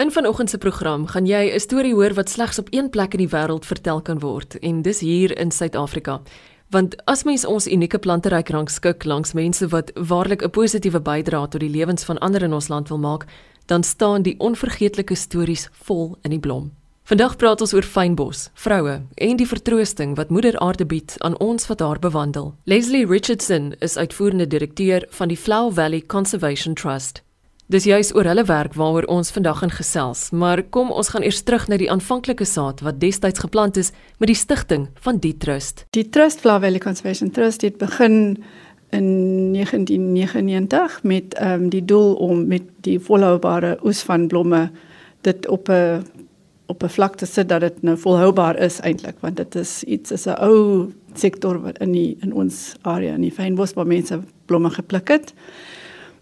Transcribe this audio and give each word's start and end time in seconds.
In 0.00 0.10
vanoggend 0.10 0.50
se 0.50 0.58
program 0.58 1.06
gaan 1.06 1.26
jy 1.26 1.52
'n 1.52 1.60
storie 1.60 1.94
hoor 1.94 2.14
wat 2.14 2.28
slegs 2.30 2.58
op 2.58 2.66
een 2.70 2.90
plek 2.90 3.12
in 3.12 3.18
die 3.18 3.28
wêreld 3.28 3.66
vertel 3.66 4.00
kan 4.00 4.18
word 4.18 4.58
en 4.58 4.82
dis 4.82 5.00
hier 5.00 5.38
in 5.38 5.50
Suid-Afrika. 5.50 6.20
Want 6.70 7.04
as 7.04 7.22
mens 7.22 7.44
ons 7.44 7.66
unieke 7.66 7.98
planteryk 7.98 8.48
rangskik 8.48 9.04
langs 9.04 9.32
mense 9.32 9.68
wat 9.68 9.90
waarlik 9.94 10.42
'n 10.42 10.50
positiewe 10.50 11.00
bydrae 11.00 11.48
tot 11.48 11.60
die 11.60 11.70
lewens 11.70 12.04
van 12.04 12.18
ander 12.18 12.42
in 12.42 12.52
ons 12.52 12.68
land 12.68 12.88
wil 12.88 12.98
maak, 12.98 13.26
dan 13.66 13.82
staan 13.82 14.22
die 14.22 14.34
onvergeetlike 14.38 15.14
stories 15.14 15.68
vol 15.72 16.16
in 16.22 16.30
die 16.30 16.40
blom. 16.40 16.72
Vandag 17.02 17.36
praat 17.36 17.60
ons 17.60 17.74
oor 17.74 17.82
fynbos, 17.82 18.50
vroue 18.54 19.02
en 19.14 19.36
die 19.36 19.48
vertroosting 19.48 20.16
wat 20.16 20.30
Moeder 20.30 20.58
Aarde 20.58 20.86
bied 20.86 21.14
aan 21.18 21.38
ons 21.38 21.66
wat 21.66 21.80
haar 21.80 21.98
bewandel. 21.98 22.54
Leslie 22.64 23.06
Richardson 23.06 23.74
is 23.78 23.96
uitvoerende 23.96 24.46
direkteur 24.46 25.06
van 25.10 25.28
die 25.28 25.36
Flower 25.36 25.72
Valley 25.72 26.00
Conservation 26.06 26.74
Trust. 26.74 27.22
Dis 27.70 27.84
juis 27.86 28.08
oor 28.18 28.26
hulle 28.26 28.42
werk 28.48 28.72
waaroor 28.74 29.06
ons 29.14 29.28
vandag 29.30 29.60
gaan 29.60 29.70
gesels, 29.70 30.24
maar 30.34 30.58
kom 30.74 30.88
ons 30.90 31.12
gaan 31.12 31.22
eers 31.22 31.44
terug 31.46 31.68
na 31.70 31.76
die 31.78 31.86
aanvanklike 31.92 32.42
saad 32.42 32.80
wat 32.82 32.98
destyds 32.98 33.44
geplant 33.44 33.78
is 33.78 33.92
met 34.18 34.26
die 34.32 34.38
stigting 34.40 34.88
van 35.04 35.20
die 35.22 35.36
trust. 35.38 35.84
Die 35.94 36.08
Trust 36.10 36.42
Flower 36.42 36.64
Valley 36.64 36.82
Conservation 36.82 37.30
Trust 37.30 37.62
het 37.62 37.78
begin 37.78 38.42
in 38.90 39.06
1999 39.54 40.98
met 41.06 41.38
ehm 41.38 41.52
um, 41.52 41.68
die 41.70 41.84
doel 41.84 42.16
om 42.18 42.42
met 42.50 42.66
die 42.82 42.98
volhoubare 42.98 43.76
oes 43.86 44.02
van 44.02 44.26
blomme 44.26 44.66
dit 45.22 45.48
op 45.48 45.70
'n 45.70 46.02
op 46.66 46.82
'n 46.82 46.94
vlak 46.98 47.16
te 47.16 47.26
sit 47.26 47.48
dat 47.48 47.60
dit 47.60 47.82
nou 47.82 47.98
volhoubaar 47.98 48.58
is 48.58 48.80
eintlik 48.80 49.20
want 49.20 49.36
dit 49.36 49.54
is 49.54 49.84
iets 49.84 50.10
is 50.10 50.26
'n 50.26 50.42
ou 50.42 50.90
sektor 51.14 51.62
wat 51.62 51.78
in 51.78 51.92
die, 51.92 52.16
in 52.20 52.34
ons 52.34 52.74
area 52.82 53.14
in 53.14 53.22
die 53.22 53.32
fynbos 53.32 53.74
waar 53.74 53.86
mense 53.86 54.20
blomme 54.46 54.70
gepluk 54.70 55.08
het. 55.08 55.34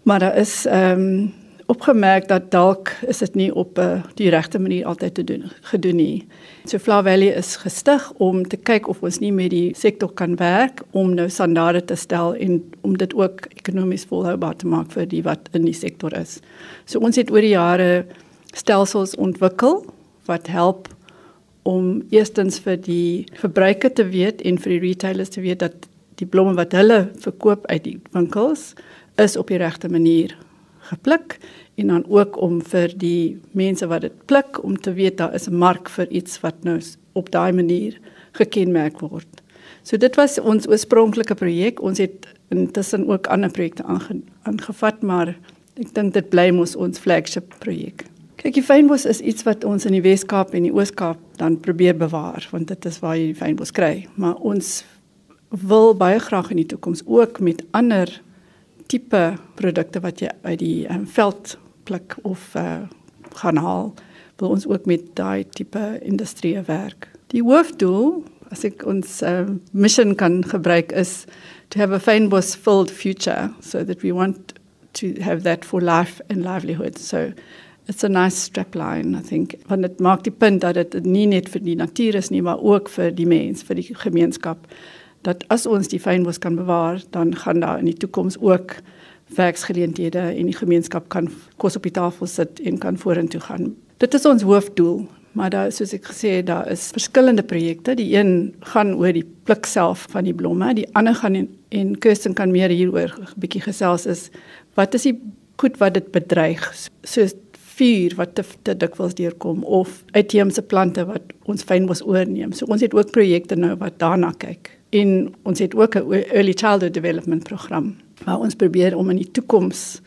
Maar 0.09 0.19
daar 0.19 0.37
is 0.37 0.65
ehm 0.67 1.01
um, 1.01 1.33
opgemerk 1.67 2.29
dat 2.29 2.51
dalk 2.51 2.89
is 3.07 3.19
dit 3.19 3.35
nie 3.35 3.55
op 3.55 3.79
uh, 3.79 4.03
die 4.15 4.31
regte 4.31 4.59
manier 4.59 4.87
altyd 4.87 5.15
te 5.15 5.25
doen 5.25 5.43
gedoen 5.61 5.97
nie. 5.97 6.27
So 6.65 6.79
Flower 6.79 7.03
Valley 7.03 7.27
is 7.27 7.57
gestig 7.57 8.13
om 8.17 8.49
te 8.49 8.57
kyk 8.57 8.89
of 8.89 9.03
ons 9.03 9.19
nie 9.19 9.33
met 9.33 9.51
die 9.51 9.75
sektor 9.77 10.13
kan 10.13 10.37
werk 10.37 10.81
om 10.91 11.13
nou 11.15 11.29
standaarde 11.29 11.85
te 11.85 11.95
stel 11.95 12.35
en 12.35 12.63
om 12.81 12.97
dit 12.97 13.15
ook 13.15 13.51
ekonomies 13.61 14.07
volhoubaar 14.09 14.57
te 14.57 14.67
maak 14.67 14.97
vir 14.97 15.07
die 15.13 15.23
wat 15.23 15.53
in 15.53 15.69
die 15.69 15.77
sektor 15.77 16.17
is. 16.17 16.41
So 16.87 17.05
ons 17.05 17.21
het 17.21 17.31
oor 17.31 17.45
die 17.45 17.53
jare 17.53 18.07
stelsels 18.57 19.13
ontwikkel 19.17 19.85
wat 20.25 20.49
help 20.49 20.89
om 21.63 22.03
eerstens 22.09 22.63
vir 22.65 22.81
die 22.81 23.27
verbruiker 23.45 23.93
te 23.93 24.09
weet 24.09 24.41
en 24.41 24.57
vir 24.57 24.79
die 24.79 24.85
retailers 24.89 25.37
te 25.37 25.45
weet 25.45 25.61
dat 25.61 25.85
die 26.17 26.27
blomme 26.27 26.57
wat 26.57 26.73
hulle 26.73 27.11
verkoop 27.21 27.69
uit 27.69 27.85
die 27.85 27.99
winkels 28.17 28.73
is 29.19 29.37
op 29.37 29.51
die 29.51 29.59
regte 29.61 29.89
manier 29.89 30.37
gepluk 30.89 31.39
en 31.79 31.87
dan 31.93 32.05
ook 32.09 32.39
om 32.41 32.61
vir 32.63 32.93
die 32.97 33.39
mense 33.53 33.87
wat 33.87 34.07
dit 34.07 34.15
pluk 34.27 34.63
om 34.65 34.79
te 34.79 34.93
weet 34.93 35.19
daar 35.19 35.35
is 35.35 35.49
'n 35.49 35.59
mark 35.59 35.89
vir 35.89 36.09
iets 36.09 36.41
wat 36.41 36.65
nou 36.65 36.81
op 37.13 37.31
daai 37.31 37.53
manier 37.53 37.99
gekenmerk 38.33 39.01
word. 39.01 39.43
So 39.83 39.97
dit 39.97 40.17
was 40.17 40.39
ons 40.39 40.69
oorspronklike 40.69 41.35
projek. 41.35 41.83
Ons 41.83 41.99
het 41.99 42.27
intussen 42.49 43.09
ook 43.09 43.27
ander 43.27 43.51
projekte 43.51 43.83
aange, 43.83 44.21
aangevat, 44.43 45.03
maar 45.03 45.37
ek 45.79 45.95
dink 45.95 46.15
dit 46.15 46.29
bly 46.29 46.51
mos 46.51 46.77
ons 46.77 46.99
flagship 46.99 47.55
projek. 47.59 48.05
Kyk, 48.39 48.55
die 48.55 48.63
fynbos 48.63 49.05
is 49.05 49.19
iets 49.21 49.43
wat 49.43 49.65
ons 49.65 49.87
in 49.89 49.97
die 49.97 50.03
Wes-Kaap 50.05 50.53
en 50.55 50.63
die 50.63 50.75
Oos-Kaap 50.75 51.19
dan 51.41 51.57
probeer 51.61 51.97
bewaar, 51.99 52.45
want 52.53 52.69
dit 52.71 52.87
is 52.87 53.01
waar 53.03 53.17
jy 53.19 53.33
die 53.33 53.39
fynbos 53.39 53.73
kry, 53.75 54.07
maar 54.15 54.37
ons 54.47 54.85
wil 55.49 55.95
baie 55.99 56.21
graag 56.23 56.53
in 56.55 56.61
die 56.61 56.69
toekoms 56.71 57.03
ook 57.07 57.41
met 57.43 57.65
ander 57.75 58.13
tipe 58.89 59.23
produkte 59.61 60.01
wat 60.05 60.23
jy 60.25 60.33
uit 60.43 60.59
die 60.63 60.87
um, 60.93 61.07
veld 61.07 61.57
pluk 61.89 62.17
of 62.29 62.55
uh, 62.57 62.89
gaan 63.41 63.61
haal, 63.61 63.93
wil 64.41 64.55
ons 64.57 64.67
ook 64.69 64.87
met 64.89 65.05
daai 65.19 65.45
tipe 65.57 65.99
industrie 66.03 66.57
werk. 66.69 67.09
Die 67.33 67.43
hoofdoel, 67.45 68.23
as 68.53 68.65
ek 68.65 68.85
ons 68.89 69.21
uh, 69.27 69.45
mission 69.77 70.15
kan 70.17 70.41
gebruik 70.47 70.93
is 70.97 71.27
to 71.71 71.81
have 71.81 71.93
a 71.93 72.01
fynbos 72.01 72.55
filled 72.57 72.91
future 72.91 73.51
so 73.61 73.85
that 73.85 74.03
we 74.03 74.13
want 74.13 74.55
to 74.95 75.13
have 75.21 75.43
that 75.45 75.65
for 75.65 75.81
life 75.81 76.23
and 76.31 76.43
livelihood. 76.43 76.97
So 76.99 77.33
it's 77.87 78.05
a 78.05 78.09
nice 78.09 78.49
strapline 78.49 79.17
I 79.17 79.21
think. 79.21 79.55
Want 79.69 79.83
dit 79.83 80.01
maak 80.01 80.25
die 80.25 80.33
punt 80.33 80.65
dat 80.65 80.81
dit 80.81 81.05
nie 81.05 81.27
net 81.27 81.51
vir 81.53 81.65
die 81.65 81.77
natuur 81.77 82.17
is 82.23 82.31
nie, 82.33 82.43
maar 82.43 82.61
ook 82.61 82.89
vir 82.89 83.13
die 83.13 83.29
mens, 83.29 83.65
vir 83.69 83.83
die 83.83 83.91
gemeenskap 83.93 84.65
dat 85.27 85.45
as 85.49 85.67
ons 85.67 85.91
die 85.91 86.01
fynbos 86.01 86.39
kan 86.39 86.57
bewaar, 86.59 87.03
dan 87.11 87.35
gaan 87.37 87.61
daar 87.61 87.79
in 87.79 87.91
die 87.91 87.97
toekoms 87.97 88.39
ook 88.41 88.77
werksgeleenthede 89.37 90.19
en 90.19 90.49
die 90.49 90.57
gemeenskap 90.57 91.09
kan 91.13 91.29
kos 91.57 91.77
op 91.77 91.87
die 91.87 91.93
tafel 91.93 92.27
sit 92.31 92.61
en 92.65 92.79
kan 92.79 92.99
vorentoe 92.99 93.41
gaan. 93.41 93.73
Dit 93.99 94.15
is 94.15 94.27
ons 94.27 94.43
hoofdoel, 94.47 95.03
maar 95.37 95.51
daar 95.51 95.73
soos 95.75 95.93
ek 95.93 96.07
gesê 96.09 96.39
het, 96.39 96.47
daar 96.49 96.71
is 96.71 96.89
verskillende 96.95 97.43
projekte. 97.43 97.97
Die 97.99 98.15
een 98.17 98.55
gaan 98.73 98.95
oor 98.97 99.13
die 99.13 99.27
pluk 99.45 99.67
self 99.67 100.07
van 100.15 100.25
die 100.25 100.35
blomme, 100.35 100.73
die 100.75 100.89
ander 100.99 101.15
gaan 101.19 101.37
en, 101.39 101.51
en 101.75 101.93
Kirsten 101.99 102.35
kan 102.39 102.55
meer 102.55 102.73
hieroor 102.73 103.13
'n 103.19 103.35
bietjie 103.37 103.63
gesels 103.63 104.07
is 104.07 104.31
wat 104.75 104.95
is 104.95 105.03
die 105.03 105.19
goed 105.59 105.77
wat 105.79 105.95
dit 105.95 106.11
bedreig? 106.13 106.63
Soos 107.03 107.35
vuur 107.79 108.15
wat 108.17 108.35
te, 108.35 108.45
te 108.63 108.77
dikwels 108.77 109.15
deurkom 109.15 109.63
of 109.65 110.05
uitheemse 110.13 110.63
plante 110.63 111.05
wat 111.05 111.23
ons 111.45 111.63
fynbos 111.63 112.03
oorneem. 112.03 112.53
So 112.53 112.67
ons 112.67 112.81
het 112.81 112.95
ook 112.95 113.11
projekte 113.11 113.57
nou 113.57 113.77
wat 113.77 113.99
daarna 113.99 114.33
kyk 114.39 114.78
en 114.91 115.35
ons 115.43 115.59
het 115.59 115.75
ook 115.75 115.97
'n 115.97 116.13
early 116.13 116.53
childhood 116.53 116.95
development 116.95 117.45
program 117.45 117.97
waar 118.25 118.39
ons 118.39 118.55
probeer 118.55 118.97
om 118.97 119.11
in 119.11 119.17
die 119.17 119.31
toekoms 119.31 120.01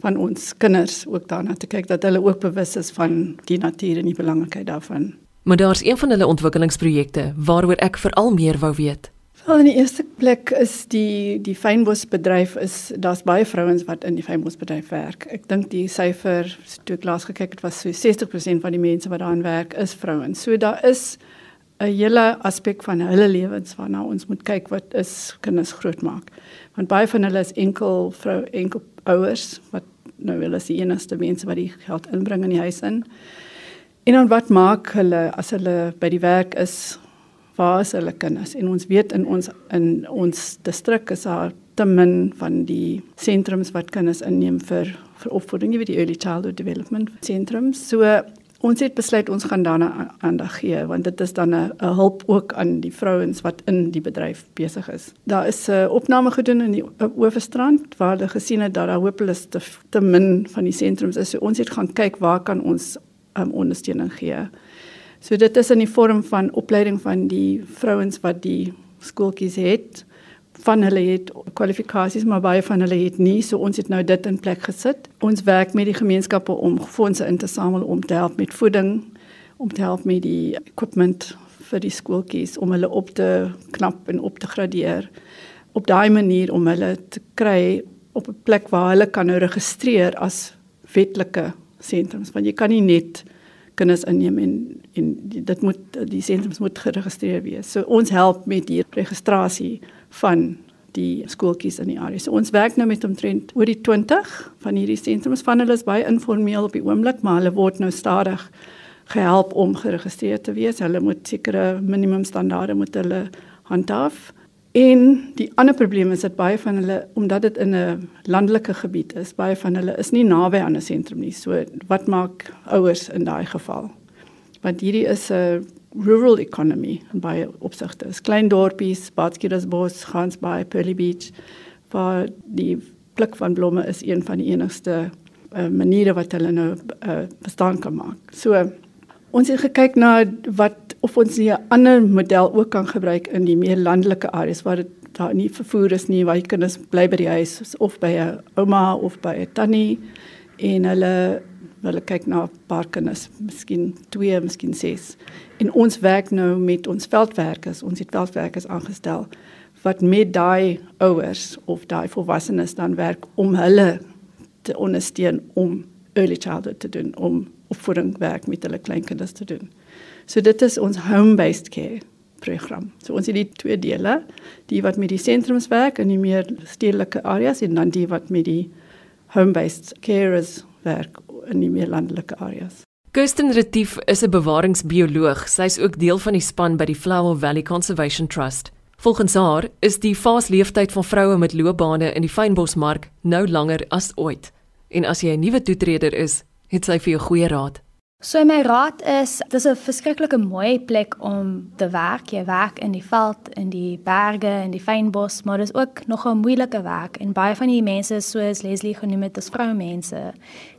van 0.00 0.16
ons 0.16 0.56
kinders 0.56 1.06
ook 1.06 1.28
daarna 1.28 1.54
te 1.54 1.66
kyk 1.66 1.86
dat 1.86 2.02
hulle 2.02 2.24
ook 2.24 2.40
bewus 2.40 2.76
is 2.76 2.90
van 2.90 3.36
die 3.44 3.58
natuur 3.58 3.98
en 3.98 4.04
die 4.04 4.14
belangrikheid 4.14 4.66
daarvan. 4.66 5.14
Maar 5.42 5.56
daar's 5.56 5.84
een 5.84 5.96
van 5.96 6.10
hulle 6.10 6.26
ontwikkelingsprojekte 6.26 7.32
waaroor 7.36 7.74
ek 7.74 7.96
veral 7.96 8.32
meer 8.34 8.58
wou 8.58 8.74
weet. 8.74 9.10
Wel 9.46 9.58
in 9.58 9.64
die 9.64 9.76
eerste 9.76 10.04
plek 10.18 10.50
is 10.50 10.86
die 10.90 11.40
die 11.40 11.54
fynbosbedryf 11.54 12.56
is 12.56 12.92
daar's 12.98 13.22
baie 13.22 13.46
vrouens 13.46 13.84
wat 13.86 14.04
in 14.04 14.16
die 14.18 14.24
fynbosbedryf 14.24 14.88
werk. 14.88 15.28
Ek 15.30 15.46
dink 15.46 15.70
die 15.70 15.84
syfer 15.88 16.50
toe 16.84 16.96
ek 16.96 17.04
laas 17.06 17.28
gekyk 17.28 17.54
het 17.54 17.62
was 17.62 17.78
so 17.84 17.94
60% 17.94 18.64
van 18.64 18.74
die 18.74 18.82
mense 18.82 19.08
wat 19.12 19.22
daarin 19.22 19.44
werk 19.46 19.76
is 19.78 19.94
vrouens. 19.94 20.42
So 20.42 20.56
daar 20.56 20.82
is 20.84 21.16
'n 21.80 21.92
hele 21.92 22.38
aspek 22.40 22.82
van 22.82 23.00
hulle 23.00 23.28
lewens 23.28 23.74
waarna 23.76 24.02
ons 24.02 24.26
moet 24.26 24.42
kyk 24.42 24.68
wat 24.68 24.94
is 24.94 25.36
kinders 25.40 25.72
grootmaak. 25.72 26.30
Want 26.74 26.88
baie 26.88 27.06
van 27.06 27.22
hulle 27.22 27.38
is 27.38 27.52
enkel 27.52 28.10
vrou 28.10 28.44
enkel 28.52 28.82
ouers 29.04 29.60
wat 29.70 29.84
nou 30.16 30.38
wel 30.38 30.54
as 30.54 30.66
die 30.70 30.80
enigste 30.80 31.16
mense 31.16 31.46
wat 31.46 31.56
die 31.56 31.72
geld 31.84 32.06
inbring 32.12 32.44
in 32.44 32.54
die 32.54 32.62
huis 32.64 32.80
in. 32.80 33.04
En 34.06 34.12
dan 34.12 34.28
wat 34.28 34.48
maak 34.48 34.92
hulle 34.96 35.30
as 35.36 35.50
hulle 35.50 35.92
by 36.00 36.08
die 36.08 36.22
werk 36.22 36.54
is? 36.54 36.98
Waar 37.56 37.80
is 37.80 37.92
hulle 37.92 38.12
kinders? 38.12 38.54
En 38.54 38.68
ons 38.68 38.86
weet 38.86 39.12
in 39.12 39.26
ons 39.26 39.50
in 39.72 40.08
ons 40.08 40.58
distrik 40.62 41.10
is 41.10 41.22
daar 41.22 41.52
te 41.76 41.84
min 41.84 42.32
van 42.36 42.64
die 42.64 43.02
sentrums 43.20 43.72
wat 43.76 43.90
kinders 43.90 44.22
inneem 44.24 44.60
vir 44.60 44.94
vir 45.16 45.32
opvoeding, 45.32 45.72
jy 45.72 45.78
weet 45.80 45.90
die 45.92 45.98
early 46.00 46.14
childhood 46.14 46.56
development 46.56 47.10
sentrums. 47.24 47.80
So 47.88 48.04
Ons 48.64 48.80
het 48.80 48.94
besluit 48.96 49.28
ons 49.28 49.44
gaan 49.44 49.62
daarna 49.62 50.14
aandag 50.24 50.58
gee 50.60 50.84
want 50.88 51.04
dit 51.04 51.20
is 51.20 51.32
dan 51.32 51.54
'n 51.54 51.72
hulp 51.78 52.22
ook 52.26 52.52
aan 52.52 52.80
die 52.80 52.92
vrouens 52.92 53.40
wat 53.40 53.62
in 53.64 53.90
die 53.90 54.00
bedryf 54.00 54.46
besig 54.54 54.90
is. 54.90 55.12
Daar 55.24 55.46
is 55.46 55.68
'n 55.68 55.88
opname 55.88 56.30
gedoen 56.30 56.60
in 56.60 56.70
die 56.70 56.84
Oeverstrand 57.16 57.96
waar 57.96 58.16
hulle 58.16 58.28
gesien 58.28 58.60
het 58.60 58.74
dat 58.74 58.86
daar 58.86 59.00
hopeloos 59.00 59.46
te, 59.48 59.60
te 59.88 60.00
min 60.00 60.46
van 60.50 60.64
die 60.64 60.72
sentrums 60.72 61.16
is. 61.16 61.30
So 61.30 61.38
ons 61.38 61.58
het 61.58 61.70
gaan 61.70 61.92
kyk 61.92 62.16
waar 62.16 62.42
kan 62.42 62.62
ons 62.62 62.96
um, 63.34 63.50
ondersteuning 63.50 64.12
gee. 64.12 64.48
So 65.20 65.36
dit 65.36 65.56
is 65.56 65.70
in 65.70 65.78
die 65.78 65.88
vorm 65.88 66.22
van 66.24 66.52
opleiding 66.52 67.00
van 67.00 67.26
die 67.26 67.64
vrouens 67.64 68.20
wat 68.20 68.42
die 68.42 68.72
skooltjies 68.98 69.56
het 69.56 70.04
van 70.64 70.82
hulle 70.82 71.00
het 71.00 71.30
kwalifikasies 71.52 72.24
maar 72.24 72.40
baie 72.40 72.62
van 72.62 72.80
hulle 72.80 72.98
het 73.04 73.18
nie. 73.18 73.42
So 73.42 73.58
ons 73.58 73.76
het 73.76 73.88
nou 73.88 74.02
dit 74.04 74.26
in 74.26 74.38
plek 74.40 74.62
gesit. 74.68 75.08
Ons 75.20 75.42
werk 75.42 75.74
met 75.74 75.88
die 75.88 75.96
gemeenskappe 75.96 76.52
om 76.52 76.78
fondse 76.80 77.26
in 77.26 77.38
te 77.38 77.46
samel 77.46 77.82
om 77.82 78.00
te 78.00 78.14
help 78.14 78.36
met 78.36 78.54
voeding 78.54 79.04
om 79.56 79.72
te 79.72 79.80
help 79.80 80.04
met 80.04 80.22
die 80.22 80.56
equipment 80.56 81.30
vir 81.70 81.80
die 81.80 81.90
skooltjies 81.90 82.58
om 82.62 82.74
hulle 82.74 82.88
op 82.88 83.10
te 83.16 83.48
knap 83.76 84.08
en 84.12 84.20
op 84.20 84.38
te 84.38 84.46
gradeer. 84.46 85.08
Op 85.72 85.86
daai 85.86 86.10
manier 86.10 86.52
om 86.52 86.66
hulle 86.68 86.96
te 87.08 87.22
kry 87.34 87.82
op 88.12 88.28
'n 88.28 88.36
plek 88.44 88.68
waar 88.68 88.90
hulle 88.90 89.06
kan 89.06 89.26
nou 89.26 89.38
registreer 89.38 90.14
as 90.14 90.54
wetlike 90.94 91.52
sentrums 91.80 92.32
want 92.32 92.46
jy 92.46 92.52
kan 92.52 92.70
nie 92.70 92.80
net 92.80 93.24
kinders 93.74 94.04
inneem 94.04 94.38
en 94.38 94.80
en 94.96 95.16
dit 95.28 95.62
moet 95.62 95.98
die 96.08 96.22
sentrums 96.22 96.58
moet 96.58 96.78
geregistreer 96.78 97.42
wees. 97.42 97.72
So 97.72 97.82
ons 97.82 98.10
help 98.10 98.46
met 98.46 98.66
die 98.66 98.84
registrasie 98.90 99.80
van 100.20 100.56
die 100.96 101.24
skooltjies 101.28 101.78
in 101.78 101.90
die 101.92 102.00
area. 102.00 102.18
So 102.18 102.32
ons 102.32 102.50
werk 102.50 102.76
nou 102.76 102.86
met 102.88 103.04
omtrent 103.04 103.52
oor 103.54 103.68
die 103.68 103.80
20 103.84 104.30
van 104.64 104.78
hierdie 104.78 104.96
sentrums 104.96 105.44
van 105.44 105.60
hulle 105.60 105.76
is 105.76 105.84
baie 105.84 106.06
informeel 106.08 106.68
op 106.68 106.72
die 106.72 106.84
oomblik, 106.84 107.20
maar 107.22 107.42
hulle 107.42 107.52
word 107.52 107.78
nou 107.78 107.90
stadig 107.90 108.50
gehelp 109.12 109.52
om 109.54 109.76
geregistreer 109.76 110.40
te 110.40 110.56
wees. 110.56 110.80
Hulle 110.80 111.00
moet 111.00 111.28
sekere 111.28 111.80
minimum 111.80 112.24
standaarde 112.24 112.74
moet 112.74 112.94
hulle 112.94 113.26
handhaaf 113.68 114.32
En 114.76 115.04
die 115.38 115.48
ander 115.56 115.74
probleem 115.74 116.10
is 116.12 116.20
dat 116.26 116.34
baie 116.36 116.58
van 116.60 116.76
hulle 116.82 116.96
omdat 117.16 117.42
dit 117.42 117.56
in 117.56 117.74
'n 117.74 118.08
landelike 118.22 118.74
gebied 118.74 119.14
is, 119.16 119.34
baie 119.34 119.56
van 119.56 119.74
hulle 119.74 119.96
is 119.96 120.10
nie 120.10 120.24
naby 120.24 120.58
aan 120.58 120.76
'n 120.76 120.80
sentrum 120.80 121.20
nie. 121.20 121.32
So 121.32 121.64
wat 121.86 122.06
maak 122.06 122.52
ouers 122.64 123.08
in 123.08 123.24
daai 123.24 123.46
geval? 123.46 123.90
Want 124.60 124.80
hierdie 124.80 125.06
is 125.06 125.30
'n 125.30 125.64
rural 125.94 126.38
economy 126.38 127.00
in 127.12 127.20
baie 127.20 127.46
opsigte. 127.58 128.06
Dis 128.06 128.20
klein 128.20 128.48
dorpies, 128.48 129.10
Baatskiersbos, 129.14 130.04
Gansbaai, 130.04 130.64
Pearly 130.64 130.94
Beach 130.94 131.30
waar 131.94 132.26
die 132.44 132.76
pluk 133.14 133.36
van 133.36 133.54
blomme 133.54 133.86
is 133.86 134.02
een 134.04 134.24
van 134.24 134.38
die 134.42 134.50
enigste 134.52 135.10
uh, 135.56 135.68
maniere 135.68 136.12
wat 136.16 136.32
hulle 136.36 136.50
nou 136.52 136.74
uh, 136.74 137.22
bestaan 137.44 137.78
kan 137.80 137.94
maak. 137.96 138.34
So 138.34 138.66
ons 139.36 139.48
het 139.52 139.60
gekyk 139.60 139.96
na 139.96 140.24
wat 140.58 140.96
of 141.04 141.16
ons 141.16 141.38
nie 141.38 141.50
'n 141.52 141.64
ander 141.68 142.02
model 142.02 142.52
ook 142.54 142.70
kan 142.70 142.86
gebruik 142.86 143.28
in 143.28 143.44
die 143.44 143.56
meer 143.56 143.76
landelike 143.76 144.30
areas 144.30 144.62
waar 144.62 144.76
dit 144.76 144.92
daar 145.12 145.34
nie 145.34 145.48
vervoer 145.48 145.92
is 145.92 146.08
nie, 146.08 146.24
waar 146.24 146.36
jy 146.36 146.42
kinders 146.42 146.78
bly 146.78 147.08
by 147.08 147.16
die 147.16 147.28
huis 147.28 147.76
of 147.78 147.98
by 148.00 148.12
'n 148.16 148.40
ouma 148.56 148.94
of 148.94 149.20
by 149.20 149.34
'n 149.34 149.52
tannie 149.52 149.98
en 150.56 150.84
hulle 150.84 151.42
hulle 151.86 152.00
kyk 152.02 152.26
na 152.26 152.44
'n 152.44 152.50
paar 152.66 152.86
kinders, 152.90 153.28
miskien 153.38 153.94
2, 154.10 154.40
miskien 154.40 154.74
6. 154.74 155.16
En 155.58 155.72
ons 155.72 155.98
werk 155.98 156.30
nou 156.30 156.58
met 156.58 156.86
ons 156.86 157.06
veldwerkers, 157.06 157.82
ons 157.82 157.98
het 157.98 158.10
veldwerkers 158.10 158.66
aangestel 158.66 159.28
wat 159.82 160.00
met 160.00 160.32
daai 160.32 160.80
ouers 160.98 161.56
of 161.64 161.86
daai 161.86 162.08
volwassenes 162.08 162.74
dan 162.74 162.94
werk 162.94 163.24
om 163.34 163.54
hulle 163.54 164.00
te 164.62 164.76
ondersteun 164.76 165.40
om 165.54 165.84
early 166.12 166.36
childhood 166.38 166.80
te 166.80 166.88
doen, 166.88 167.16
om 167.16 167.46
opvoeding 167.68 168.18
werk 168.18 168.46
met 168.46 168.62
hulle 168.62 168.78
kleinkinders 168.78 169.32
te 169.32 169.44
doen. 169.44 169.70
So 170.26 170.40
dit 170.40 170.62
is 170.62 170.78
ons 170.78 170.96
home-based 170.96 171.68
care 171.68 172.00
program. 172.38 172.90
So 173.04 173.14
ons 173.14 173.26
het 173.26 173.34
die 173.34 173.48
twee 173.58 173.78
dele, 173.78 174.22
die 174.66 174.82
wat 174.82 174.96
met 174.96 175.12
die 175.12 175.20
sentrums 175.22 175.68
werk 175.68 176.00
in 176.02 176.08
die 176.08 176.20
meer 176.20 176.48
stedelike 176.64 177.22
areas 177.22 177.62
en 177.64 177.74
dan 177.74 177.92
die 177.94 178.06
wat 178.10 178.30
met 178.30 178.44
die 178.44 178.70
home-based 179.36 179.92
carers 180.00 180.64
werk 180.86 181.20
in 181.50 181.60
die 181.60 181.70
meer 181.70 181.90
landelike 181.92 182.38
areas. 182.40 182.82
Kirsten 183.16 183.52
Retief 183.52 183.96
is 184.06 184.22
'n 184.22 184.30
bewaringsbioloog. 184.30 185.48
Sy's 185.48 185.78
ook 185.78 185.98
deel 185.98 186.18
van 186.18 186.32
die 186.32 186.42
span 186.42 186.76
by 186.76 186.84
die 186.84 186.94
Flower 186.94 187.36
Valley 187.38 187.62
Conservation 187.62 188.26
Trust. 188.26 188.70
Volgens 188.96 189.34
haar 189.34 189.68
is 189.80 189.98
die 189.98 190.14
faasleeftyd 190.14 190.92
van 190.92 191.04
vroue 191.04 191.38
met 191.38 191.52
loopbane 191.52 192.12
in 192.12 192.20
die 192.20 192.30
fynbosmark 192.30 193.10
nou 193.20 193.46
langer 193.48 193.84
as 193.88 194.12
ooit. 194.16 194.52
En 194.88 195.04
as 195.04 195.20
jy 195.20 195.36
'n 195.36 195.40
nuwe 195.40 195.62
toetreder 195.62 196.14
is, 196.14 196.44
het 196.66 196.84
sy 196.84 196.98
vir 196.98 197.10
jou 197.10 197.20
goeie 197.20 197.48
raad. 197.48 197.80
So 198.20 198.44
my 198.44 198.62
raad 198.62 199.02
is 199.04 199.42
dis 199.52 199.66
'n 199.66 199.76
verskriklike 199.76 200.38
mooi 200.38 200.80
plek 200.80 201.16
om 201.20 201.72
te 201.76 201.88
werk. 201.88 202.30
Jy 202.32 202.44
werk 202.44 202.78
in 202.78 202.92
die 202.92 203.04
veld, 203.04 203.48
in 203.48 203.68
die 203.68 203.98
berge, 203.98 204.62
in 204.64 204.70
die 204.70 204.80
fynbos, 204.80 205.42
maar 205.42 205.58
dis 205.58 205.74
ook 205.74 206.06
nog 206.06 206.24
'n 206.24 206.40
moeilike 206.40 206.82
werk 206.82 207.16
en 207.16 207.32
baie 207.32 207.54
van 207.54 207.66
die 207.66 207.82
mense 207.82 208.20
soos 208.20 208.62
Leslie 208.62 208.94
genoem 208.94 209.22
het, 209.22 209.36
is 209.36 209.48
vroumense. 209.48 210.32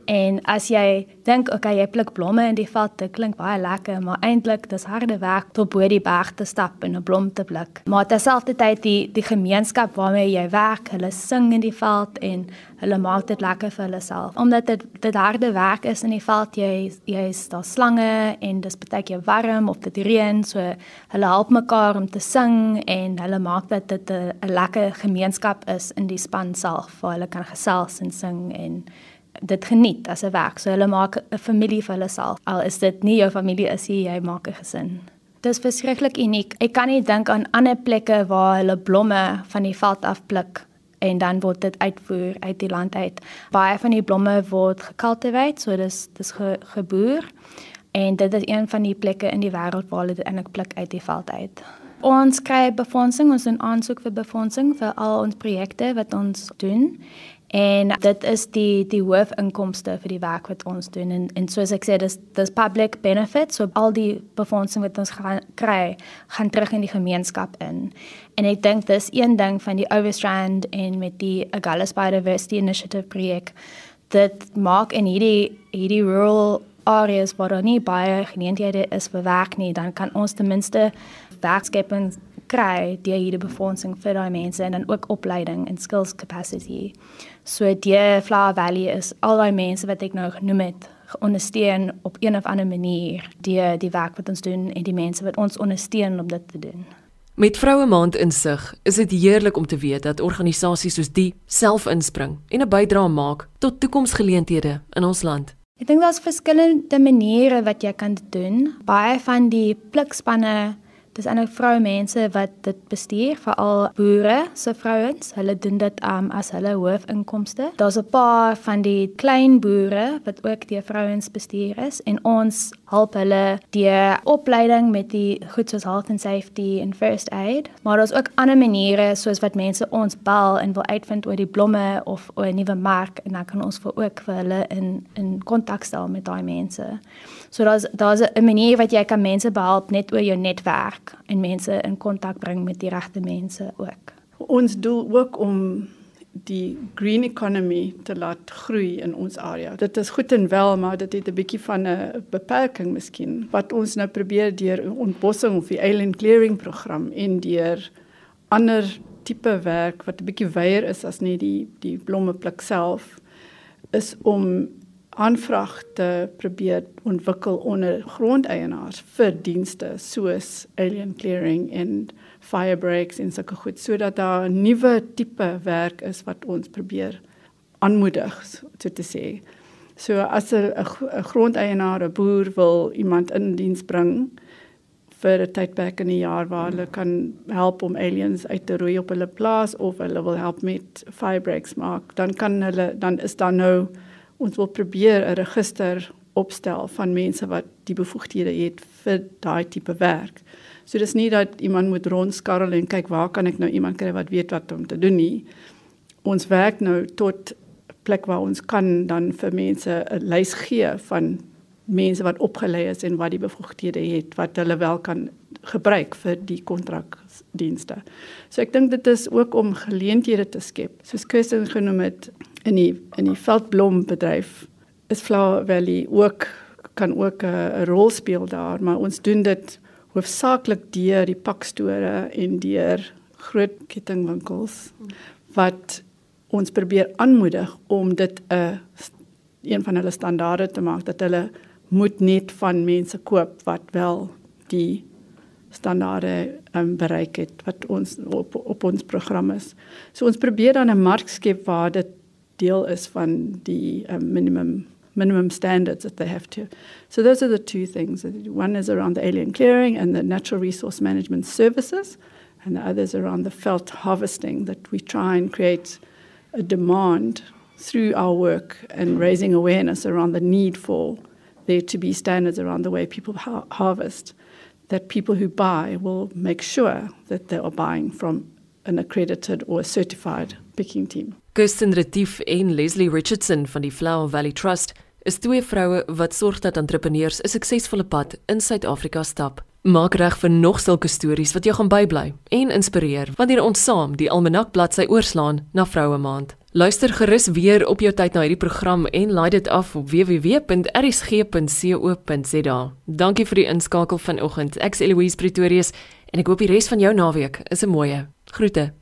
En 0.08 0.38
as 0.48 0.70
jy 0.72 1.04
dink, 1.28 1.50
okay, 1.52 1.74
jy 1.76 1.86
pluk 1.92 2.14
blomme 2.16 2.46
in 2.48 2.56
die 2.56 2.68
veld, 2.68 2.94
dit 2.96 3.12
klink 3.12 3.36
baie 3.36 3.58
lekker, 3.60 3.98
maar 4.00 4.16
eintlik 4.24 4.64
dis 4.70 4.86
harde 4.88 5.18
werk 5.20 5.50
tot 5.56 5.68
bo 5.74 5.84
die 5.84 6.00
berg 6.00 6.30
te 6.38 6.46
stap 6.48 6.84
en 6.84 6.96
'n 6.96 7.02
blom 7.02 7.28
te 7.32 7.44
pluk. 7.44 7.82
Maar 7.84 8.06
terselfdertyd 8.06 8.82
die 8.82 9.12
die 9.12 9.22
gemeenskap 9.22 9.94
waarmee 9.96 10.30
jy 10.32 10.48
werk, 10.48 10.88
hulle 10.88 11.10
sing 11.10 11.52
in 11.52 11.60
die 11.60 11.74
veld 11.74 12.18
en 12.18 12.46
hulle 12.80 12.98
maak 12.98 13.26
dit 13.26 13.40
lekker 13.40 13.70
vir 13.70 13.84
hulle 13.84 14.00
self. 14.00 14.36
Omdat 14.36 14.66
dit 14.66 14.84
dit 15.00 15.14
harde 15.14 15.52
werk 15.52 15.84
is 15.84 16.02
in 16.02 16.10
die 16.10 16.22
veld, 16.22 16.56
jy 16.56 16.92
jy's 17.04 17.48
daar 17.48 17.64
slange 17.64 18.36
en 18.40 18.60
dis 18.60 18.76
baie 18.76 19.02
keer 19.02 19.20
warm 19.26 19.68
of 19.68 19.78
dit 19.78 19.96
reën, 19.96 20.42
so 20.44 20.58
hulle 21.08 21.26
help 21.26 21.50
mekaar 21.50 21.96
om 21.96 22.08
te 22.08 22.20
sing 22.20 22.82
en 22.86 23.18
hulle 23.18 23.38
maak 23.38 23.68
dat 23.68 23.88
dit 23.88 24.10
'n 24.10 24.32
lekker 24.42 24.94
gemeenskap 24.94 25.68
is 25.68 25.92
in 25.96 26.06
die 26.06 26.18
span 26.18 26.54
self 26.54 27.00
waar 27.00 27.12
hulle 27.12 27.26
kan 27.26 27.44
gesels 27.44 28.00
en 28.00 28.10
sing 28.10 28.56
en 28.56 28.84
dit 29.40 29.64
geniet 29.64 30.08
as 30.08 30.22
'n 30.24 30.30
werk. 30.30 30.58
So 30.58 30.70
hulle 30.70 30.86
maak 30.86 31.16
'n 31.16 31.38
familie 31.38 31.82
vir 31.82 31.94
hulle 31.94 32.08
self. 32.08 32.38
Al 32.44 32.60
is 32.60 32.78
dit 32.78 33.02
nie 33.02 33.16
jou 33.16 33.30
familie 33.30 33.68
is 33.72 33.88
nie, 33.88 34.04
jy 34.04 34.20
maak 34.20 34.48
'n 34.48 34.54
gesin. 34.54 35.00
Dit 35.40 35.52
is 35.52 35.58
verskriklik 35.58 36.16
uniek. 36.18 36.54
Ek 36.58 36.72
kan 36.72 36.88
nie 36.88 37.02
dink 37.02 37.28
aan 37.28 37.50
ander 37.50 37.76
plekke 37.76 38.26
waar 38.26 38.56
hulle 38.56 38.76
blomme 38.76 39.40
van 39.44 39.62
die 39.62 39.76
veld 39.76 40.04
af 40.04 40.26
pluk 40.26 40.66
en 40.98 41.18
dan 41.18 41.40
word 41.40 41.60
dit 41.60 41.78
uitvoer 41.78 42.34
uit 42.40 42.58
die 42.58 42.68
land 42.68 42.94
uit. 42.94 43.20
Baie 43.50 43.78
van 43.78 43.90
die 43.90 44.02
blomme 44.02 44.42
word 44.48 44.82
gekultiveer, 44.82 45.52
so 45.56 45.76
dis 45.76 46.08
dis 46.12 46.30
ge, 46.30 46.56
geboer. 46.74 47.24
En 47.90 48.16
dit 48.16 48.34
is 48.34 48.42
een 48.44 48.68
van 48.68 48.82
die 48.82 48.94
plekke 48.94 49.30
in 49.30 49.40
die 49.40 49.50
wêreld 49.50 49.88
waar 49.88 50.00
hulle 50.00 50.14
dit 50.14 50.26
eintlik 50.26 50.50
pluk 50.50 50.72
uit 50.74 50.90
die 50.90 51.02
veld 51.02 51.30
uit. 51.30 51.62
Ons 52.00 52.42
kry 52.42 52.74
befondsing, 52.74 53.32
ons 53.34 53.42
doen 53.48 53.62
aansoek 53.62 54.00
vir 54.04 54.12
befondsing 54.12 54.76
vir 54.78 54.92
al 54.94 55.24
ons 55.24 55.34
projekte 55.34 55.94
wat 55.94 56.14
ons 56.14 56.50
doen. 56.62 56.92
En 57.48 57.88
dit 57.88 58.24
is 58.24 58.46
die 58.52 58.86
die 58.86 59.00
hoofinkomste 59.02 59.94
vir 60.02 60.12
die 60.12 60.20
werk 60.20 60.50
wat 60.52 60.66
ons 60.68 60.90
doen 60.92 61.10
en 61.10 61.28
en 61.32 61.48
soos 61.48 61.72
ek 61.72 61.86
sê 61.88 61.96
dis 61.96 62.18
dis 62.36 62.52
public 62.52 62.98
benefit 63.00 63.54
so 63.56 63.70
al 63.72 63.92
die 63.96 64.20
befondsing 64.36 64.84
wat 64.84 64.98
ons 65.00 65.14
gaan 65.16 65.40
kry 65.56 65.96
gaan 66.36 66.50
terug 66.50 66.74
in 66.76 66.84
die 66.84 66.92
gemeenskap 66.92 67.56
in. 67.64 67.88
En 68.36 68.44
ek 68.44 68.62
dink 68.62 68.86
dis 68.86 69.08
een 69.16 69.36
ding 69.40 69.62
van 69.62 69.80
die 69.80 69.88
Overstrand 69.88 70.68
en 70.76 70.98
met 70.98 71.16
die 71.18 71.48
Agulhas 71.56 71.96
Biodiversity 71.96 72.60
Initiative 72.60 73.08
projek 73.08 73.54
dit 74.12 74.44
maak 74.56 74.92
in 74.92 75.08
hierdie 75.08 75.56
hierdie 75.72 76.04
rural 76.04 76.60
areas 76.88 77.36
waar 77.36 77.48
daar 77.48 77.64
nie 77.64 77.80
baie 77.80 78.24
geleenthede 78.24 78.86
is 78.92 79.08
vir 79.12 79.22
werk 79.22 79.56
nie, 79.56 79.72
dan 79.72 79.92
kan 79.92 80.12
ons 80.14 80.32
ten 80.32 80.48
minste 80.48 80.90
werkskeping 81.40 82.12
kry 82.48 82.98
deur 83.06 83.18
hierdie 83.20 83.40
befondsing 83.40 83.96
vir 84.02 84.14
daai 84.18 84.30
mense 84.30 84.64
en 84.64 84.72
dan 84.72 84.86
ook 84.88 85.08
opleiding 85.12 85.66
en 85.68 85.78
skills 85.78 86.14
capacity. 86.14 86.92
So 87.44 87.74
die 87.74 88.20
Flower 88.22 88.54
Valley 88.54 88.88
is 88.92 89.12
al 89.20 89.36
daai 89.36 89.52
mense 89.52 89.86
wat 89.86 90.02
ek 90.02 90.16
nou 90.18 90.30
genoem 90.30 90.60
het 90.60 90.88
ondersteun 91.24 91.92
op 92.02 92.16
een 92.20 92.36
of 92.36 92.44
ander 92.44 92.66
manier 92.66 93.28
die 93.40 93.60
die 93.78 93.90
werk 93.90 94.16
wat 94.16 94.28
ons 94.28 94.40
doen 94.40 94.70
en 94.72 94.82
die 94.82 94.94
mense 94.94 95.24
wat 95.24 95.36
ons 95.36 95.58
ondersteun 95.58 96.20
om 96.20 96.28
dit 96.28 96.48
te 96.48 96.58
doen. 96.58 96.86
Met 97.38 97.58
Vroue 97.58 97.86
Maand 97.86 98.16
insig, 98.16 98.74
is 98.82 98.94
dit 98.94 99.10
heerlik 99.10 99.56
om 99.56 99.66
te 99.66 99.76
weet 99.76 100.02
dat 100.02 100.20
organisasies 100.20 100.94
soos 100.94 101.12
die 101.14 101.34
self 101.46 101.86
inspring 101.86 102.38
en 102.48 102.60
'n 102.60 102.68
bydrae 102.68 103.08
maak 103.08 103.48
tot 103.58 103.80
toekomsgeleenthede 103.80 104.80
in 104.90 105.04
ons 105.04 105.22
land. 105.22 105.54
Ek 105.78 105.86
dink 105.86 106.00
daar's 106.00 106.18
verskillende 106.18 106.98
maniere 106.98 107.62
wat 107.62 107.82
jy 107.82 107.92
kan 107.92 108.16
doen. 108.30 108.74
Baie 108.84 109.20
van 109.20 109.48
die 109.48 109.76
plikspanne 109.90 110.76
Dis 111.18 111.26
eintlik 111.26 111.50
vroumense 111.50 112.28
wat 112.30 112.52
dit 112.62 112.76
bestuur, 112.92 113.38
veral 113.42 113.88
boere 113.96 114.36
se 114.54 114.70
vrouens. 114.78 115.32
Hulle 115.34 115.56
doen 115.58 115.80
dit 115.80 116.02
um, 116.06 116.28
as 116.30 116.52
hulle 116.54 116.76
hoofinkomste. 116.78 117.72
Daar's 117.80 117.98
'n 117.98 118.06
paar 118.10 118.56
van 118.56 118.82
die 118.86 119.10
klein 119.16 119.58
boere 119.60 120.20
wat 120.24 120.46
ook 120.46 120.68
die 120.68 120.82
vrouens 120.82 121.30
bestuur 121.30 121.78
is 121.86 122.02
en 122.02 122.24
ons 122.24 122.70
help 122.88 123.14
hulle 123.14 123.58
die 123.70 123.90
opleiding 124.24 124.90
met 124.90 125.10
die 125.12 125.40
goed 125.52 125.70
soos 125.70 125.84
health 125.84 126.08
and 126.10 126.20
safety 126.20 126.78
en 126.80 126.94
first 126.94 127.30
aid. 127.30 127.68
Maar 127.82 127.96
daar's 127.96 128.12
ook 128.12 128.30
ander 128.34 128.56
maniere 128.56 129.14
soos 129.14 129.40
wat 129.44 129.54
mense 129.54 129.86
ons 129.90 130.16
bel 130.22 130.58
en 130.58 130.72
wil 130.72 130.86
uitvind 130.86 131.26
oor 131.26 131.36
die 131.36 131.46
blomme 131.46 132.00
of 132.04 132.30
oor 132.34 132.46
'n 132.46 132.54
nuwe 132.54 132.74
mark 132.74 133.20
en 133.24 133.32
dan 133.32 133.44
kan 133.44 133.64
ons 133.64 133.78
vir 133.78 133.92
ook 133.96 134.20
vir 134.20 134.34
hulle 134.34 134.64
in 134.68 135.06
in 135.14 135.42
kontak 135.44 135.84
stel 135.84 136.08
met 136.08 136.24
daai 136.24 136.42
mense. 136.42 136.98
So 137.50 137.64
daar's 137.64 137.86
daar's 137.92 138.22
'n 138.34 138.44
manier 138.44 138.76
wat 138.76 138.90
jy 138.90 139.04
kan 139.04 139.20
mense 139.20 139.50
behelp 139.50 139.90
net 139.90 140.12
oor 140.12 140.22
jou 140.22 140.36
netwerk 140.36 141.16
en 141.26 141.40
mense 141.40 141.80
in 141.80 141.96
kontak 141.96 142.38
bring 142.38 142.64
met 142.64 142.80
die 142.80 142.90
regte 142.90 143.20
mense 143.20 143.72
ook. 143.76 144.12
Ons 144.36 144.76
doel 144.76 145.08
ook 145.10 145.38
om 145.38 145.88
die 146.32 146.78
green 146.94 147.24
economy 147.24 147.94
te 148.02 148.14
laat 148.16 148.50
groei 148.50 148.98
in 149.00 149.14
ons 149.14 149.36
area. 149.38 149.74
Dit 149.76 149.96
is 149.96 150.10
goed 150.10 150.32
en 150.32 150.48
wel, 150.48 150.76
maar 150.76 150.96
dit 150.96 151.12
het 151.12 151.28
'n 151.28 151.34
bietjie 151.34 151.60
van 151.60 151.86
'n 151.86 152.24
beperking 152.30 152.92
miskien. 152.92 153.48
Wat 153.50 153.72
ons 153.72 153.94
nou 153.94 154.08
probeer 154.08 154.56
deur 154.56 154.92
ontbossing 154.92 155.56
of 155.56 155.68
die 155.68 155.80
island 155.80 156.16
clearing 156.16 156.56
program 156.56 157.10
en 157.12 157.40
deur 157.40 157.90
ander 158.48 158.98
tipe 159.22 159.58
werk 159.62 160.02
wat 160.02 160.20
'n 160.20 160.24
bietjie 160.24 160.48
wyer 160.48 160.84
is 160.84 161.04
as 161.04 161.20
net 161.20 161.40
die 161.40 161.68
die 161.78 161.98
blomme 161.98 162.34
pluk 162.34 162.60
self 162.60 163.20
is 163.90 164.16
om 164.22 164.68
aanvraag 165.10 165.82
te 165.94 166.28
probeer 166.36 166.84
ontwikkel 167.02 167.56
onder 167.56 168.02
grondeienaars 168.06 169.00
vir 169.16 169.32
dienste 169.42 169.92
soos 169.96 170.66
alien 170.74 171.14
clearing 171.16 171.72
en 171.72 172.08
fire 172.48 172.76
breaks 172.76 173.18
en 173.22 173.32
sulke 173.32 173.54
goed 173.54 173.78
sodat 173.78 174.16
daar 174.16 174.48
'n 174.48 174.62
nuwe 174.62 175.02
tipe 175.14 175.60
werk 175.64 176.02
is 176.02 176.22
wat 176.24 176.44
ons 176.44 176.68
probeer 176.68 177.20
aanmoedig 177.78 178.34
so 178.78 178.88
te 178.88 179.02
sê. 179.02 179.40
So 179.96 180.20
as 180.20 180.52
'n 180.52 180.72
grondeienaar, 181.30 182.02
'n 182.02 182.12
boer 182.12 182.52
wil 182.54 182.92
iemand 182.94 183.30
in 183.30 183.56
diens 183.56 183.82
bring 183.82 184.30
vir 185.22 185.42
'n 185.42 185.52
tydperk 185.52 186.00
in 186.00 186.10
'n 186.10 186.18
jaar 186.18 186.48
waar 186.48 186.70
hulle 186.70 186.86
kan 186.86 187.34
help 187.48 187.82
om 187.82 187.96
aliens 187.96 188.46
uit 188.46 188.66
te 188.66 188.76
roei 188.76 188.98
op 188.98 189.08
hulle 189.08 189.26
plaas 189.26 189.76
of 189.76 189.98
hulle 189.98 190.22
wil 190.22 190.36
help 190.36 190.62
met 190.62 191.04
fire 191.10 191.40
breaks 191.40 191.74
maak, 191.74 192.14
dan 192.14 192.34
kan 192.34 192.62
hulle 192.62 192.94
dan 192.98 193.18
is 193.18 193.36
daar 193.36 193.52
nou 193.52 193.86
ons 194.36 194.56
wil 194.56 194.66
probeer 194.66 195.26
'n 195.26 195.34
register 195.34 196.10
opstel 196.38 196.88
van 196.94 197.14
mense 197.16 197.46
wat 197.50 197.66
die 197.90 197.96
bevoegdhede 197.98 198.54
het 198.54 198.82
vir 199.02 199.22
daai 199.44 199.64
tipe 199.68 199.96
werk. 200.00 200.42
So 200.88 201.00
dis 201.00 201.16
nie 201.18 201.28
dat 201.32 201.60
iemand 201.60 201.90
moet 201.92 202.06
rondskarrel 202.06 202.76
en 202.78 202.88
kyk 202.88 203.10
waar 203.12 203.28
kan 203.34 203.50
ek 203.50 203.58
nou 203.60 203.70
iemand 203.70 203.98
kry 204.00 204.12
wat 204.16 204.30
weet 204.32 204.54
wat 204.54 204.72
om 204.72 204.86
te 204.88 204.98
doen 204.98 205.18
nie. 205.18 205.44
Ons 206.28 206.48
werk 206.52 206.80
nou 206.84 207.02
tot 207.20 207.52
plek 208.08 208.28
waar 208.30 208.44
ons 208.46 208.62
kan 208.64 209.06
dan 209.10 209.32
vir 209.36 209.54
mense 209.54 209.90
'n 209.90 210.24
lys 210.24 210.54
gee 210.64 210.96
van 211.10 211.38
mense 211.88 212.22
wat 212.22 212.38
opgelei 212.44 212.86
is 212.88 213.02
en 213.02 213.16
wat 213.16 213.32
die 213.32 213.40
bevoegdhede 213.40 214.00
het 214.00 214.34
wat 214.36 214.56
hulle 214.56 214.76
wel 214.76 214.98
kan 214.98 215.28
gebruik 215.72 216.14
vir 216.14 216.36
die 216.36 216.60
kontrakdienste. 216.62 218.02
So 218.48 218.62
ek 218.62 218.72
dink 218.72 218.90
dit 218.90 219.06
is 219.06 219.28
ook 219.30 219.54
om 219.54 219.74
geleenthede 219.74 220.48
te 220.48 220.60
skep. 220.60 221.00
Soos 221.02 221.26
Kirsten 221.26 221.66
genoem 221.66 222.00
het 222.00 222.30
in 222.64 222.76
die 222.76 222.92
in 223.16 223.30
die 223.30 223.38
veldblombedryf 223.38 224.66
is 225.08 225.20
Flower 225.20 225.66
Valley 225.66 226.06
ook 226.10 226.46
kan 226.94 227.16
ook 227.16 227.42
'n 227.42 227.84
rol 227.84 228.10
speel 228.10 228.46
daar, 228.46 228.82
maar 228.82 228.96
ons 228.96 229.20
doen 229.20 229.42
dit 229.42 229.78
hoofsaaklik 230.12 230.92
deur 230.92 231.26
die 231.26 231.36
pakstore 231.36 232.28
en 232.32 232.58
deur 232.58 233.12
groot 233.36 233.76
kettingwinkels 233.86 234.92
wat 235.54 236.02
ons 236.48 236.70
probeer 236.70 237.10
aanmoedig 237.16 237.76
om 237.86 238.14
dit 238.14 238.40
'n 238.48 238.80
een 239.62 239.82
van 239.82 239.94
hulle 239.94 240.10
standaarde 240.10 240.66
te 240.70 240.80
maak 240.80 241.04
dat 241.04 241.20
hulle 241.20 241.50
moet 241.88 242.20
net 242.20 242.52
van 242.52 242.84
mense 242.84 243.18
koop 243.18 243.62
wat 243.64 243.82
wel 243.90 244.28
die 244.66 245.04
standaarde 245.70 246.54
um, 246.76 246.96
bereik 246.96 247.36
het 247.36 247.52
wat 247.64 247.86
ons 247.86 248.16
op 248.24 248.54
op 248.54 248.84
ons 248.84 249.02
program 249.02 249.50
is. 249.50 249.74
So 250.12 250.26
ons 250.26 250.36
probeer 250.36 250.72
dan 250.72 250.90
'n 250.90 251.02
mark 251.02 251.28
skep 251.28 251.64
waar 251.64 251.90
dit 251.90 252.06
deel 252.56 252.86
is 252.86 253.06
van 253.06 253.60
die 253.62 254.04
um, 254.12 254.32
minimum 254.32 254.86
minimum 255.18 255.50
standards 255.50 256.04
that 256.04 256.16
they 256.16 256.26
have 256.26 256.48
to. 256.50 256.68
So 257.10 257.22
those 257.22 257.42
are 257.42 257.48
the 257.48 257.58
two 257.58 257.86
things. 257.86 258.24
One 258.24 258.76
is 258.76 258.88
around 258.88 259.14
the 259.14 259.26
alien 259.26 259.52
clearing 259.52 259.96
and 259.96 260.16
the 260.16 260.22
natural 260.22 260.60
resource 260.60 261.02
management 261.02 261.44
services, 261.44 262.16
and 262.64 262.76
the 262.76 262.80
other 262.80 263.02
is 263.02 263.14
around 263.14 263.42
the 263.42 263.50
felt 263.50 263.90
harvesting 263.90 264.64
that 264.64 264.90
we 264.90 265.00
try 265.00 265.36
and 265.36 265.52
create 265.52 265.98
a 266.54 266.62
demand 266.62 267.42
through 267.76 268.14
our 268.14 268.32
work 268.32 268.78
and 268.90 269.20
raising 269.20 269.54
awareness 269.54 270.06
around 270.06 270.32
the 270.32 270.40
need 270.40 270.76
for 270.76 271.18
there 271.66 271.80
to 271.82 271.98
be 271.98 272.12
standards 272.12 272.58
around 272.58 272.82
the 272.82 272.90
way 272.90 273.06
people 273.06 273.34
ha 273.34 273.62
harvest, 273.70 274.34
that 274.88 275.08
people 275.08 275.34
who 275.34 275.48
buy 275.48 275.96
will 276.00 276.30
make 276.34 276.62
sure 276.62 277.10
that 277.26 277.48
they 277.48 277.58
are 277.58 277.70
buying 277.70 278.10
from 278.10 278.50
an 278.86 278.98
accredited 278.98 279.62
or 279.66 279.84
certified 279.84 280.56
picking 280.76 281.06
team. 281.06 281.34
Kirsten 281.54 281.92
Retief 281.92 282.40
en 282.46 282.74
Leslie 282.74 283.10
Richardson 283.10 283.66
van 283.66 283.82
die 283.82 283.90
Flower 283.90 284.28
Valley 284.28 284.52
Trust 284.52 284.94
is 285.28 285.38
twee 285.44 285.60
vroue 285.62 286.02
wat 286.16 286.34
sorg 286.34 286.58
dat 286.64 286.76
entrepreneurs 286.80 287.40
'n 287.40 287.48
suksesvolle 287.48 288.04
pad 288.04 288.36
in 288.46 288.60
Suid-Afrika 288.60 289.22
stap. 289.22 289.64
Maak 289.82 290.14
reg 290.14 290.38
vir 290.38 290.50
nog 290.50 290.80
sulke 290.80 291.08
stories 291.08 291.52
wat 291.52 291.64
jou 291.64 291.74
gaan 291.76 291.88
bybly 291.88 292.34
en 292.50 292.70
inspireer 292.70 293.28
wanneer 293.36 293.62
ons 293.62 293.84
saam 293.84 294.16
die 294.16 294.30
almanak 294.30 294.70
bladsy 294.70 295.04
oorslaan 295.08 295.66
na 295.72 295.86
Vroue 295.86 296.18
Maand. 296.18 296.56
Luister 296.72 297.12
gerus 297.12 297.46
weer 297.46 297.86
op 297.86 298.00
jou 298.00 298.12
tyd 298.12 298.32
na 298.34 298.40
hierdie 298.40 298.56
program 298.56 299.06
en 299.06 299.32
laai 299.32 299.50
dit 299.50 299.68
af 299.68 299.96
op 299.96 300.10
www.rsg.co.za. 300.10 300.62
Dankie 303.06 303.46
vir 303.46 303.54
die 303.54 303.66
inskakel 303.66 304.18
vanoggend. 304.18 304.76
Ek's 304.76 305.00
Eloise 305.00 305.36
Pretorius 305.36 305.92
en 306.32 306.40
ek 306.40 306.46
hoop 306.46 306.58
die 306.58 306.68
res 306.68 306.88
van 306.88 306.98
jou 306.98 307.14
naweek 307.14 307.60
is 307.70 307.82
'n 307.82 307.88
mooie. 307.88 308.26
Groete. 308.44 308.92